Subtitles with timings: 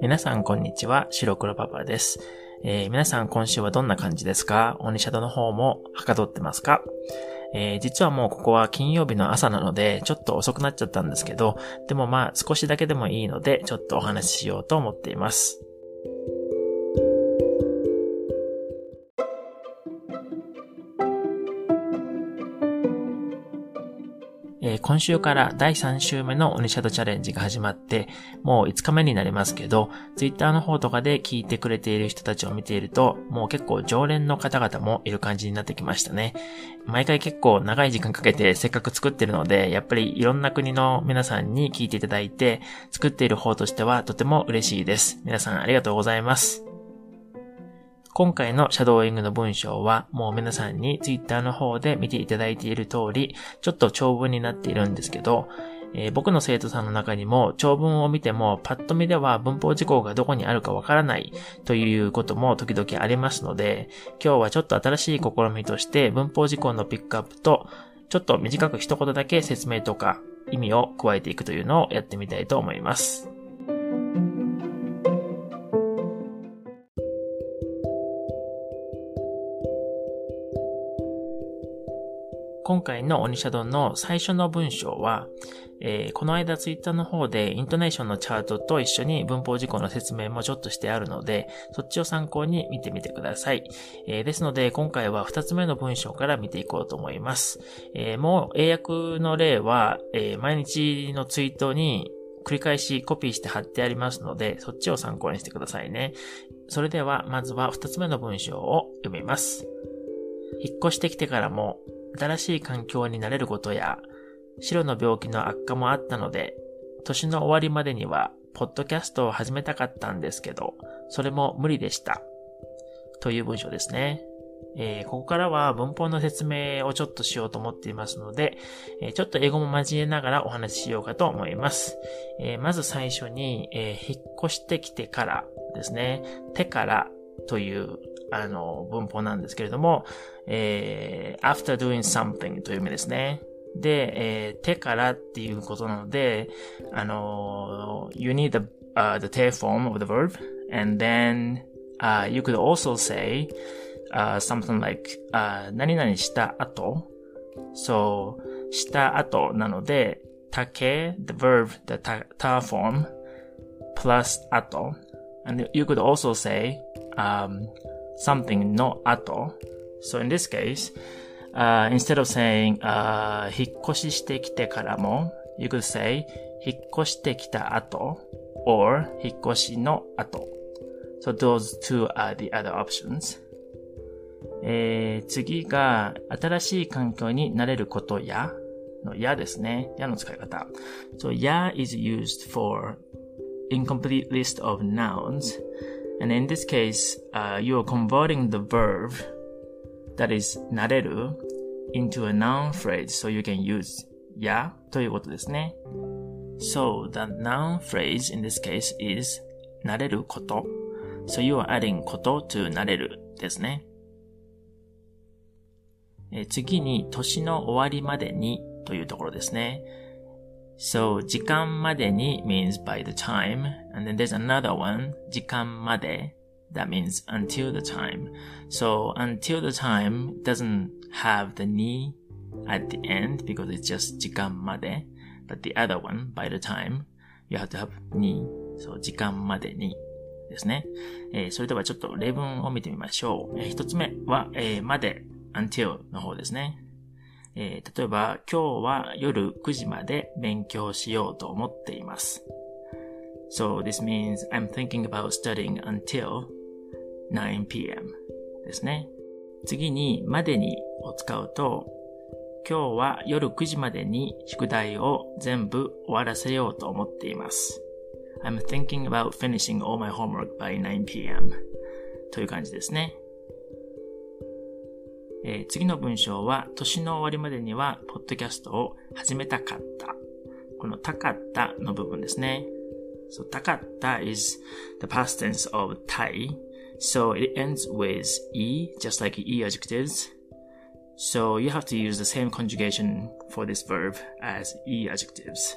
[0.00, 2.20] 皆さんこんにちは、白黒パパです。
[2.62, 4.76] えー、皆さん今週はどんな感じですか？
[4.78, 6.82] 鬼シャドの方もはかどってますか？
[7.52, 15.60] えー、実はもうここは金曜日の朝なので、ちょっと遅くなっちゃったんですけど、でもまあ少しだけでもいいので、ちょっとお話ししようと思っています。
[24.88, 28.08] 今週から第3週目のオニシャドチャレンジが始まって、
[28.42, 36.32] もう5日目になりますけど、ツイッターの方とかで聞いてくれている人たちを見ていると、もう結構常連の方々もいる感じになってきましたね。
[36.86, 45.20] 毎回結構長い時間かけてせっかく作ってるので、やっぱりいろんな国の皆さんに聞いていただいて、作っている方としてはとても嬉しいです。
[45.22, 46.67] 皆さんありがとうございます。
[48.18, 55.48] 今回のシャドーイングの文章はもう皆さんに Twitter の方で見ていただいている通り、ちょっと長文になっているんですけど、
[55.94, 61.32] えー、僕の生徒さんの中にも長文を見てもパッと見では文法事項がどこにあるかわからない
[61.64, 63.88] ということも時々ありますので、
[64.20, 67.68] 今日はちょっと新しい試みとして文法事項のピックアップと、
[68.08, 73.37] ちょっと短く一言だけ説明とか意味を加えていくというのをやってみたいと思います。
[82.68, 85.26] 今回のオニシャドンの最初の文章は、
[85.80, 93.64] えー、この間ツイッターの方でイントネーションのチャートと一緒に文法事項の説明もちょっとしてあるので、そっちを参考に見てみてください。
[94.06, 97.58] えー、ですので、今回は2つ目の文章から見ていこうと思います。
[97.94, 102.10] えー、もう英訳の例は、え毎日のツイートに
[102.44, 106.12] 繰り返しコピーして貼ってありますので、そっちを参考にしてくださいね。
[106.68, 109.66] それでは、まずは2つ目の文章を読みます。
[110.60, 111.80] 引っ越してきてからも
[112.16, 113.98] 新しい環境に慣れることや、
[114.60, 116.54] 白の病気の悪化もあったので、
[117.04, 120.74] 年の終わりまでには、ポッドキャストを始めたかったんですけど、
[121.08, 122.22] それも無理でした。
[123.20, 124.22] という文章ですね。
[124.76, 128.58] えー、ここからは文法の説明をちょっとしようと思っていますので、
[129.02, 131.96] えー、ちょっと英語も交えながらお話ししようかと思います。
[132.40, 135.44] えー、まず最初に、え引っ越してきてから
[135.74, 136.22] ですね、
[136.54, 137.08] 手から
[137.48, 137.98] という
[138.30, 140.04] あの、文法なんですけれども、
[140.46, 143.42] えー、after doing something という意味ですね。
[143.76, 146.48] で、えー、手からっていうことなので、
[146.92, 150.32] あの、you need the, uh, the 手 form of the verb,
[150.72, 151.62] and then,
[152.00, 153.48] uh, you could also say,
[154.12, 157.06] uh, something like, uh, 何々した後
[157.74, 158.36] so,
[158.70, 163.06] した後なので、竹、the verb, the ta form,
[163.96, 164.94] plus 後
[165.48, 166.78] and you could also say,
[167.16, 167.66] um,
[168.18, 169.54] something no ato.
[170.00, 170.92] So in this case,
[171.54, 176.26] uh, instead of saying, uh, 引っ越ししてきてからも、you could say,
[176.64, 178.20] 引っ越してきた後
[178.66, 180.48] or 引っ越しの後。
[181.24, 183.40] So those two are the other options.
[184.62, 188.52] えー、次が、新しい環境に慣れることや、
[189.04, 189.90] のやですね。
[189.98, 190.66] やの使い方。
[191.18, 192.98] So や is used for
[193.70, 195.58] incomplete list of nouns
[196.20, 199.12] And in this case, uh, you are converting the verb
[200.16, 201.30] that is なれる
[201.94, 204.06] into a noun phrase so you can use
[204.38, 205.74] やということですね。
[206.58, 209.40] So the noun phrase in this case is
[209.84, 210.64] なれること。
[211.26, 213.84] So you are adding こと to なれるですね。
[216.30, 219.82] え次に年の終わりまでにというところですね。
[220.77, 223.65] So, 時間までに means by the time,
[223.95, 226.35] and then there's another one, 時間まで
[226.73, 228.29] that means until the time.
[228.69, 232.13] So, until the time doesn't have the ni
[232.67, 235.05] at the end because it's just 時間まで
[235.47, 237.05] but the other one, by the time,
[237.49, 238.43] you have to have ni.
[238.77, 239.95] So, 時間までに
[240.49, 240.85] ですね。
[241.33, 243.59] えー、それではちょっと例文を見てみましょう。
[243.59, 246.83] えー、一つ目は、えー、まで until の方ですね。
[247.60, 252.44] えー、例えば、今日は夜9時まで勉強しようと思っています。
[253.50, 256.44] So this means I'm thinking about studying until
[257.32, 257.96] 9pm
[258.64, 259.08] ですね。
[259.66, 261.88] 次に、までにを使うと、
[262.68, 267.82] 今日は夜9時までに宿題を全部終わらせようと思っています。
[268.44, 271.50] I'm thinking about finishing all my homework by 9pm
[272.30, 273.16] という感じですね。
[275.44, 280.14] えー、次の文章は、年の終わりまでには、ポッドキャストを始めたかった。
[280.78, 282.64] このたかったの部分ですね。
[283.30, 284.58] So, たかった is
[285.00, 286.56] the past tense of たい。
[287.00, 290.30] So, it ends with e, just like e adjectives.
[291.16, 295.76] So, you have to use the same conjugation for this verb as e adjectives.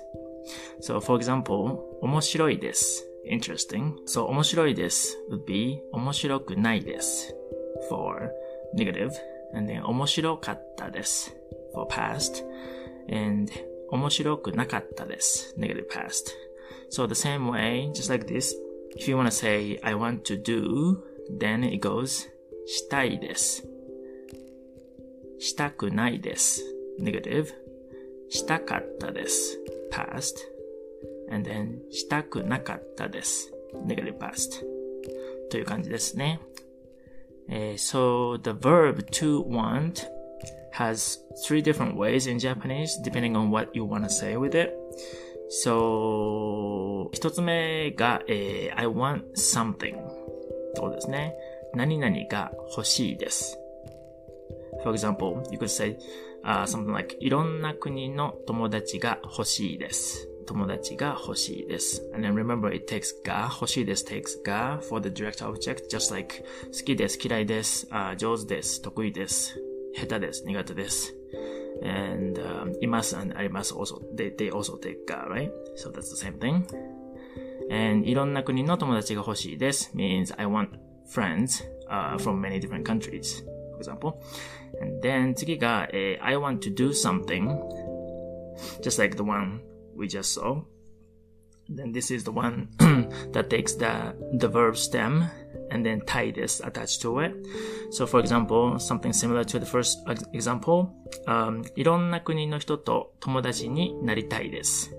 [0.79, 3.95] So, for example, 面白いです interesting.
[4.05, 7.35] So 面白いです would be 面白くないです
[7.89, 8.31] for
[8.75, 9.11] negative.
[9.53, 11.35] And then 面白かったです
[11.73, 12.45] for past.
[13.09, 13.51] And
[13.89, 16.31] 面白くなかったです negative past.
[16.89, 18.55] So the same way, just like this,
[18.97, 20.97] if you want to say I want to do,
[21.37, 22.27] then it goes
[22.65, 23.67] したいです。
[25.39, 26.63] したくないです。
[26.99, 27.47] negative.
[28.29, 29.59] したかったです。
[29.91, 30.51] past.
[31.31, 33.51] and then したくなかったです。
[33.87, 34.61] negative past
[35.49, 36.39] という感じですね。
[37.51, 40.07] Uh, so the verb to want
[40.71, 44.73] has three different ways in Japanese depending on what you want to say with it.
[45.63, 49.97] So 一つ目が、えー、I want something
[50.75, 51.35] とですね。
[51.73, 53.57] 何々が欲しいです。
[54.83, 55.97] For example, you could say、
[56.45, 60.30] uh, something like いろんな国の友達が欲しいです。
[60.50, 62.08] 友達が欲しいです。
[62.14, 69.60] And then remember it takes が、欲しいです takes が for the direct object, just like 好きです、嫌いです、uh, 上手です、得意です、
[69.96, 71.14] 下手です、苦手です。
[71.82, 75.50] And、um, います and あります also, they, they also take が、right?
[75.76, 76.64] So that's the same thing.
[77.70, 80.68] And いろんな国の友達が欲しいです means I want
[81.12, 84.14] friends、uh, from many different countries, for example.
[84.80, 87.48] And then 次が、eh, I want to do something
[88.82, 89.60] just like the one
[89.94, 90.62] we just saw.
[91.68, 92.68] Then this is the one
[93.32, 95.28] that takes the, the verb stem
[95.70, 97.34] and then tie this attached to it.
[97.90, 99.98] So for example, something similar to the first
[100.32, 100.94] example,
[101.26, 104.94] um, いろんな国の人と友達になりたいです。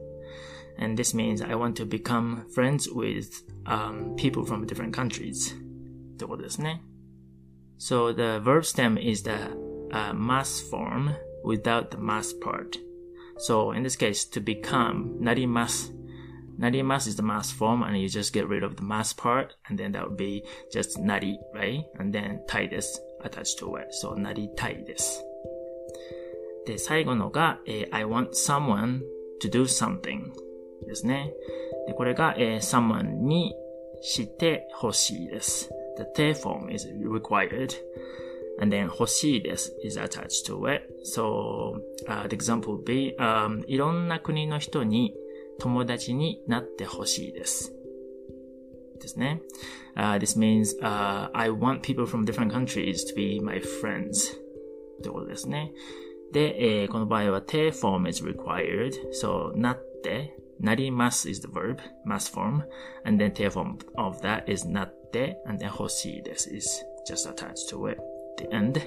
[0.80, 5.56] And this means I want to become friends with um, people from different countries.
[5.56, 6.84] ってことですね。
[7.80, 9.32] So the verb stem is the
[9.92, 12.80] uh, mass form without the mass part.
[13.42, 15.92] So in this case, to become, narimas.
[16.60, 19.78] Narimas is the mass form and you just get rid of the mass part and
[19.78, 21.84] then that would be just nari, right?
[22.00, 23.94] And then tai desu attached to it.
[23.94, 25.22] So naritai desu.
[26.66, 29.02] で、最後のが、えー、I want someone
[29.42, 30.32] to do something
[30.86, 31.34] ですね。
[31.88, 33.56] で、これが、えー、someone に
[34.02, 35.70] してほしいです。
[35.98, 37.70] The te form is required.
[38.60, 40.84] and then 欲しいです is attached to it.
[41.04, 45.14] So, uh, the example would be, um, いろんな国の人に
[45.60, 47.74] 友達になってほしいです。
[49.00, 49.42] ですね。
[49.96, 54.36] Uh, this means, uh, I want people from different countries to be my friends.
[55.00, 55.72] ってことですね。
[56.32, 58.92] で、えー、この場合は te form is required.
[59.12, 62.64] So, なって、なります is the verb, mass form.
[63.06, 68.11] And then te form of that is なって、and then 欲しいです is just attached to it.
[68.39, 68.81] The end.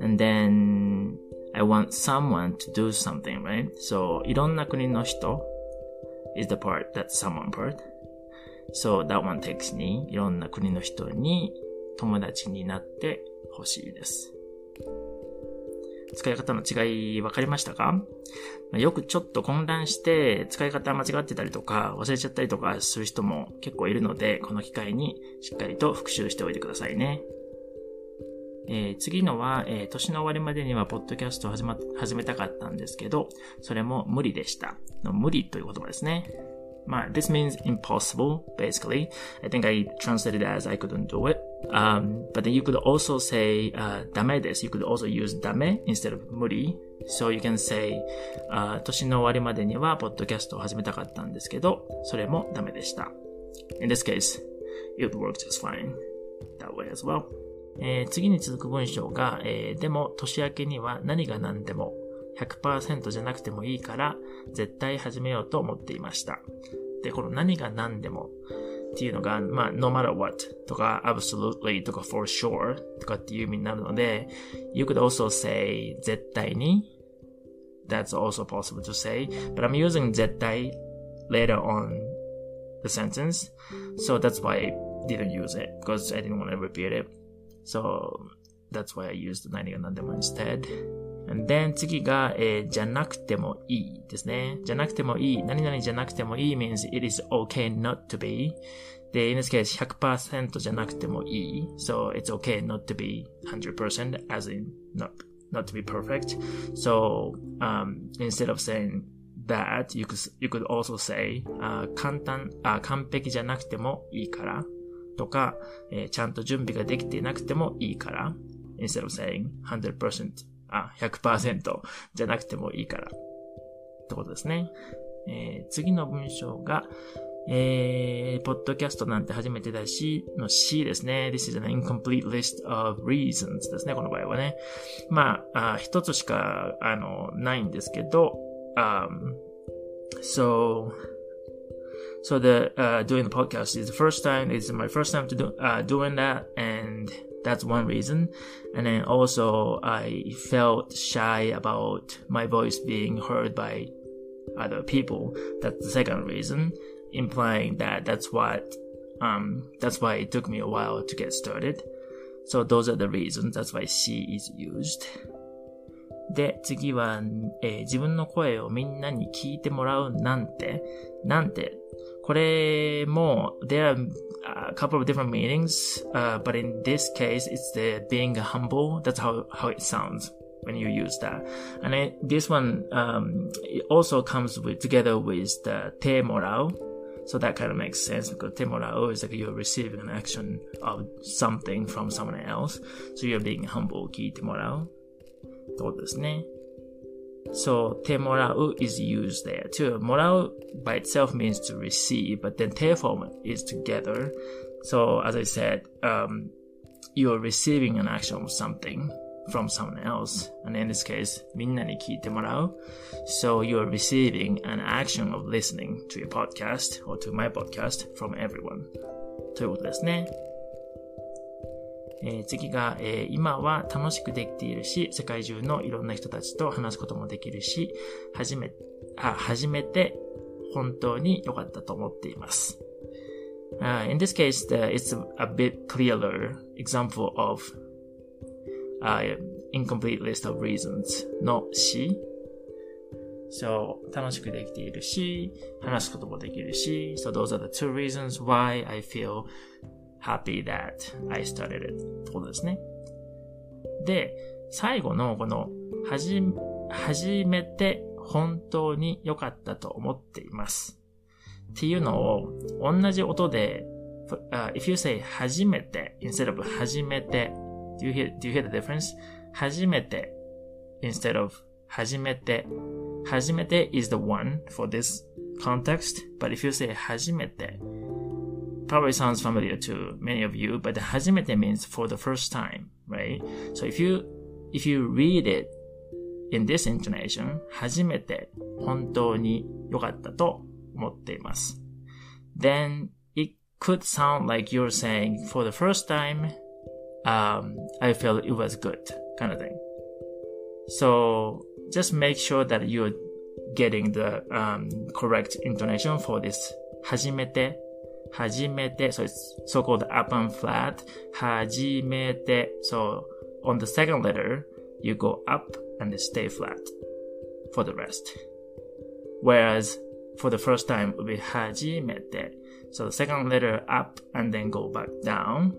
[0.00, 1.16] And then
[1.54, 3.70] I want someone to do something, right?
[3.76, 5.40] So いろんな国の人
[6.36, 7.76] is the part, that's someone part.
[8.72, 11.52] So that one takes にいろんな国の人に
[11.96, 13.22] 友達になって
[13.52, 14.32] ほしいです。
[16.16, 18.02] 使い方の違い分かりましたか？
[18.72, 27.20] よくちょっと混乱して使い方間違ってたりとか忘れちゃったりとかする人も結構いるので、この機会にしっかりと復習しておいてくださいね。
[28.68, 33.28] えー、次のは、えー、年の終わりまでにはポッドキャストを始,、ま、始めたかったんですけど、
[33.60, 34.76] それも無理でした。
[35.02, 36.30] 無理という言葉ですね。
[36.86, 39.08] まあ、this means impossible, basically.
[39.42, 41.40] I think I translated it as I couldn't do it.
[41.70, 44.64] Um, but then you could also say, uh, ダメです。
[44.64, 46.76] You could also use ダメ instead of 無理。
[47.06, 48.00] So you can say,
[48.50, 53.10] uh, 年の終わりまでにはポッドキャストを始めたかったんですけど、それもダメでした。
[53.80, 54.40] In this case,
[54.98, 55.94] it worked just fine
[56.58, 57.24] that way as well.
[57.80, 61.92] えー、次に続く文章が、えー、でも年明けには何が何でも
[62.38, 64.16] 100%じゃなくてもいいから
[64.52, 66.40] 絶対始めようと思っていました。
[67.02, 68.30] で、この何が何でも
[68.94, 74.28] っていうのが、まあ、no matter what とか absolutely とか for sure とかっていう意味になるので、
[74.72, 76.84] you could also say 絶対に
[77.88, 80.72] that's also possible to say, but I'm using 絶対
[81.30, 81.90] later on
[82.82, 83.50] the sentence,
[83.96, 84.72] so that's why I
[85.08, 87.23] didn't use it because I didn't want to repeat it.
[87.65, 88.29] So
[88.71, 90.65] that's why I used 何が何でも instead.
[91.29, 94.57] And then 次が、えー、じゃなくてもいいですね。
[94.65, 95.43] じゃなくてもいい。
[95.43, 98.53] 何々じゃなくてもいい means it is okay not to be.
[99.13, 101.67] で、in this case 100%じゃなくてもいい。
[101.77, 105.11] So it's okay not to be 100% as in not,
[105.51, 106.37] not to be perfect.
[106.75, 109.03] So um, instead of saying
[109.45, 114.63] that, you could, you could also say、uh, 簡単、uh, 完璧じゃなくてもいいから。
[115.16, 115.54] とか、
[115.90, 118.34] えー、ちゃんと準備ができていなくてもいいから、
[118.78, 120.30] instead of saying 100%、
[120.68, 121.80] あ、100%
[122.14, 123.08] じゃなくてもいいから。
[123.08, 124.70] ってことですね。
[125.26, 126.84] えー、次の文章が、
[127.48, 131.30] えー、ポッドキャストなんて初めてだし、の C ですね。
[131.32, 134.56] This is an incomplete list of reasons ですね、この場合はね。
[135.10, 138.38] まあ、一つしか、あの、ないんですけど、
[138.76, 139.08] um,
[140.22, 140.90] so,
[142.23, 145.35] so the, uh, doing the podcast is the first time, it's my first time to
[145.35, 147.11] do, uh, doing that, and
[147.43, 148.29] that's one reason.
[148.75, 153.87] And then also, I felt shy about my voice being heard by
[154.57, 155.35] other people.
[155.61, 156.73] That's the second reason.
[157.11, 158.75] implying that that's what
[159.21, 161.81] um, that's why it took me a while to get started.
[162.45, 163.55] So those are the reasons.
[163.55, 165.05] That's why C is used.
[166.31, 167.23] で、次は、
[167.63, 170.83] えー、自分の声をみんなに聞いてもらうなんて、
[171.25, 171.75] なんて、
[172.23, 173.95] これも、there
[174.45, 179.01] are a couple of different meanings, uh, but in this case, it's the being humble.
[179.01, 180.31] That's how, how it sounds
[180.63, 181.43] when you use that.
[181.81, 186.71] And it, this one, um, it also comes with, together with the te morao,
[187.29, 191.07] so that kind of makes sense because temorao is like you're receiving an action of
[191.21, 192.79] something from someone else.
[193.15, 194.89] So you're being humble, 聞いてもらう。
[195.71, 196.43] ってことですね。
[197.53, 199.99] So, てもらう is used there too.
[199.99, 204.31] もらう by itself means to receive, but then て form is together.
[204.83, 206.49] So, as I said, um,
[207.15, 209.09] you're receiving an action of something
[209.51, 210.49] from someone else.
[210.65, 212.75] And in this case, みんなに聞いてもらう.
[213.25, 218.35] So you're receiving an action of listening to your podcast or to my podcast from
[218.37, 218.85] everyone.
[219.55, 220.27] ということですね。
[222.22, 227.94] えー、次が、えー、今は楽しくできているし、世界中のいろんな人たちと話すこともできるし、
[228.34, 228.72] 初め、
[229.16, 230.18] あ、初めて
[230.72, 232.78] 本当に良かったと思っています。
[233.80, 237.60] Uh, in this case, the, it's a bit clearer example of
[239.02, 239.36] uh,
[239.72, 242.18] incomplete list of reasons のし、
[243.50, 249.44] So, 楽しくできているし、話すこともできるし、So those are the two reasons why I feel
[250.24, 250.92] happy that
[251.30, 252.78] I started it ってことですね。
[254.06, 254.34] で、
[254.70, 255.68] 最後のこの、
[256.08, 256.42] はじ、
[256.90, 261.00] 初めて本当に良かったと思っています。
[261.70, 262.48] っていうのを
[262.80, 263.84] 同じ音で、
[264.50, 267.52] uh, if you say 初めて instead of 初めて
[268.00, 269.14] Do you hear, do you hear the difference?
[269.52, 270.32] 初めて
[271.02, 271.52] instead of
[271.88, 272.66] 初めて。
[273.26, 275.24] 初めて is the one for this
[275.60, 277.78] context, but if you say 初めて
[278.87, 283.41] probably sounds familiar to many of you, but 初めて means for the first time, right?
[283.73, 284.25] So if you,
[284.73, 285.67] if you read it
[286.51, 288.49] in this intonation, 初めて
[288.79, 291.79] 本当に良かったと思っています。
[292.57, 296.51] Then it could sound like you're saying for the first time,
[297.25, 298.97] um, I felt it was good
[299.37, 299.71] kind of thing.
[300.87, 301.61] So
[301.93, 303.13] just make sure that you're
[303.75, 306.55] getting the um, correct intonation for this
[307.03, 307.79] 初めて
[308.33, 309.33] 初めて so it's
[309.65, 310.95] so called up and flat
[311.33, 313.23] 初めて so
[313.63, 314.63] on the second letter
[315.01, 315.65] you go up
[315.99, 316.77] and stay flat
[317.73, 318.37] for the rest
[319.41, 319.97] whereas
[320.37, 322.51] for the first time it would be 初めて
[322.91, 325.73] so the second letter up and then go back down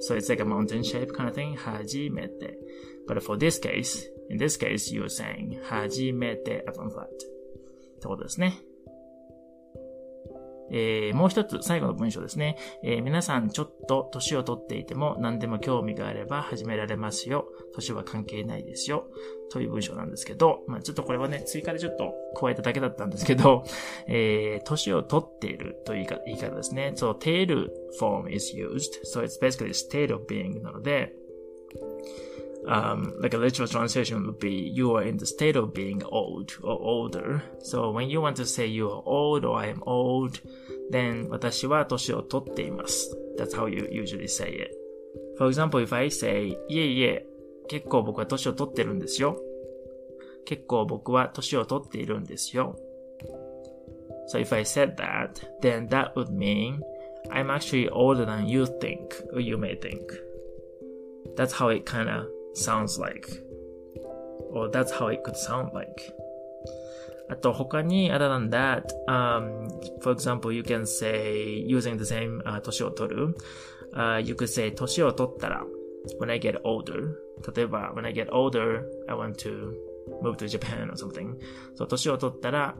[0.00, 1.56] so it's like a mountain shape kind of thing.
[1.56, 2.58] 初めて.
[3.06, 7.06] But for this case, in this case, you're saying 初めて upon flat.
[7.06, 8.60] ってことですね。
[10.71, 12.57] えー、もう一つ、最後の文章ですね。
[12.83, 17.45] えー、皆さんちょっと年を取っていても何でも興味があれば始められますよ。
[17.75, 19.05] 年は関係ないですよ。
[19.51, 23.63] という文章なんですけど、まあ、ちょっとこれはね、追加でちょっと加えただけだったんですけど、
[24.07, 26.93] えー、年を取っているという言い方ですね。
[26.95, 29.01] そう、tail form is used.
[29.03, 31.13] So it's basically state of being なので、
[32.66, 36.78] um, like a literal translation would be you are in the state of being old or
[36.80, 37.42] older.
[37.60, 40.40] So when you want to say you are old or I am old,
[40.90, 43.16] then 私は年を取っています。
[43.38, 44.70] That's how you usually say it.
[45.38, 47.26] For example, if I say, いえいえ、
[47.68, 49.40] 結構僕は年を取ってるんですよ。
[50.44, 52.76] 結構僕は年を取っているんですよ。
[54.32, 56.80] So if I said that, then that would mean
[57.30, 60.00] I'm actually older than you think or you may think.
[61.36, 63.26] That's how it kind of sounds like.
[64.50, 66.12] Or that's how it could sound like.
[67.28, 69.68] あと他に other than that, um,
[70.00, 73.36] for example, you can say using the same、uh, 年を取る、
[73.94, 75.64] uh, you could say 年を取ったら
[76.20, 77.16] when I get older
[77.54, 79.74] 例えば when I get older, I want to
[80.22, 81.36] move to Japan or something.
[81.74, 82.76] そう、年を取ったら、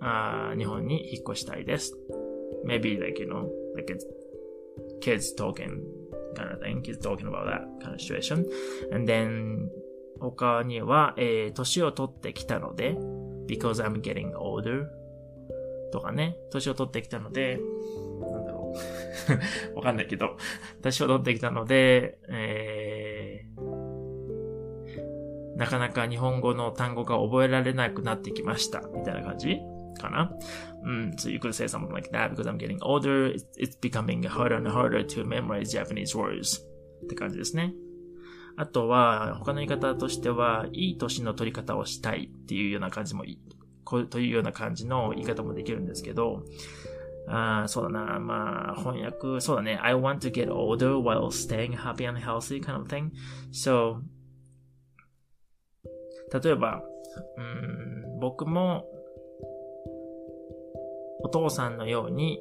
[0.00, 1.96] uh, 日本に引っ越したいです。
[2.64, 4.04] Maybe like, you know, like it's
[5.00, 5.82] kids talking
[6.35, 6.83] kind of thing.
[6.83, 8.45] He's talking about that kind of situation.
[8.91, 9.69] And then,
[10.19, 12.97] 他には、えー、年を取ってきたので、
[13.47, 14.87] because I'm getting older.
[15.91, 17.59] とかね、年を取ってきたので、
[18.31, 18.73] なんだろ
[19.73, 19.75] う。
[19.77, 20.37] わかんないけど、
[20.81, 28.81] 年を取ってきたので、えー、なかなか日本語の単語が覚えられなくなってきました。
[28.93, 29.59] みたいな感じ
[29.99, 30.31] かな。
[30.83, 31.11] うん。
[31.17, 33.33] So you could say something like that because I'm getting older.
[33.33, 36.61] It's, it's becoming harder and harder to memorize Japanese words.
[37.03, 37.73] って感じですね。
[38.57, 43.39] あとは、他の言い方としては、いい年の取り方をしたいっていうような感じもいい。
[43.83, 46.43] こというような感じの言い方もできるんですけど、
[47.27, 48.19] あ、そうだな。
[48.19, 49.79] まあ、翻訳、そうだね。
[49.81, 53.11] I want to get older while staying happy and healthy kind of thing.
[53.51, 54.01] So,
[56.41, 56.81] 例えば、
[57.37, 58.85] うん、僕も、
[61.24, 62.40] お父さんのように、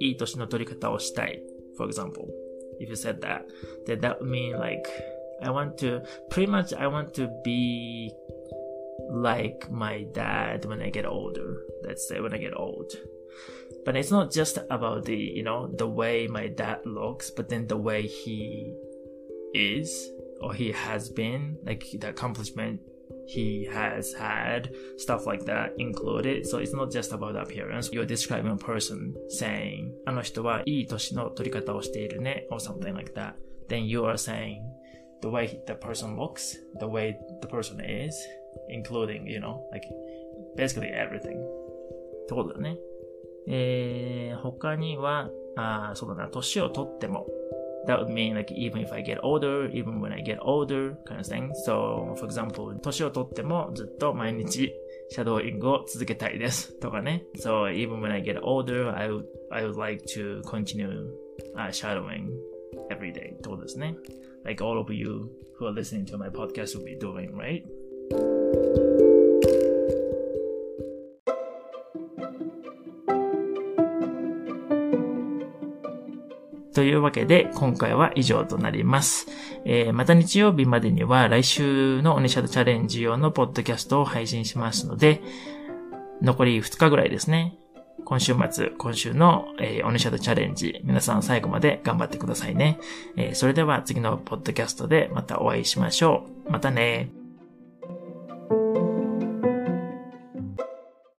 [0.00, 1.42] いい年の取り方をしたい。
[1.76, 2.26] For example,
[2.80, 3.42] if you said that,
[3.86, 4.88] then that would mean like,
[5.42, 8.12] I want to, pretty much I want to be
[9.10, 11.62] like my dad when I get older.
[11.82, 12.92] Let's say when I get old.
[13.84, 17.66] But it's not just about the, you know, the way my dad looks, but then
[17.66, 18.74] the way he
[19.54, 22.80] is or he has been, like the accomplishment
[23.26, 26.46] he has had, stuff like that included.
[26.46, 27.90] So it's not just about appearance.
[27.92, 33.34] You're describing a person saying, あの人はいい年の取り方をしているね, or something like that.
[33.68, 34.60] Then you are saying
[35.22, 38.14] the way the person looks, the way the person is,
[38.68, 39.84] including, you know, like
[40.56, 41.36] basically everything.
[41.36, 42.76] ってことだね。
[43.48, 47.26] えー、他には、あそうだな、年をとっても。
[47.86, 51.20] That would mean like even if I get older, even when I get older, kind
[51.20, 51.52] of thing.
[51.64, 54.72] So, for example, 年をとってもずっと毎日
[55.10, 56.72] シャドーイングを続けたいです。
[56.80, 57.24] とかね。
[57.36, 62.28] So, even when I get older, I would, I would like to continue、uh, shadowing
[62.90, 63.96] every day ってことですね。
[64.44, 67.62] Like all of you who are listening to my podcast will be doing, right?
[76.73, 79.27] というわけで、今回は以上となります。
[79.65, 85.21] えー、また日曜日までには来週のオネシャドチャレンジ用のポッドキャストを配信しますので、
[86.21, 87.57] 残り2日ぐらいですね。
[88.05, 92.79] 今週末、今週の、えー、オネシャドチャレンジ、皆さん最後まで頑張ってくださいね。
[93.17, 96.51] えー、それでは次のポッドキャストでまたお会いしましょう。
[96.51, 97.11] またね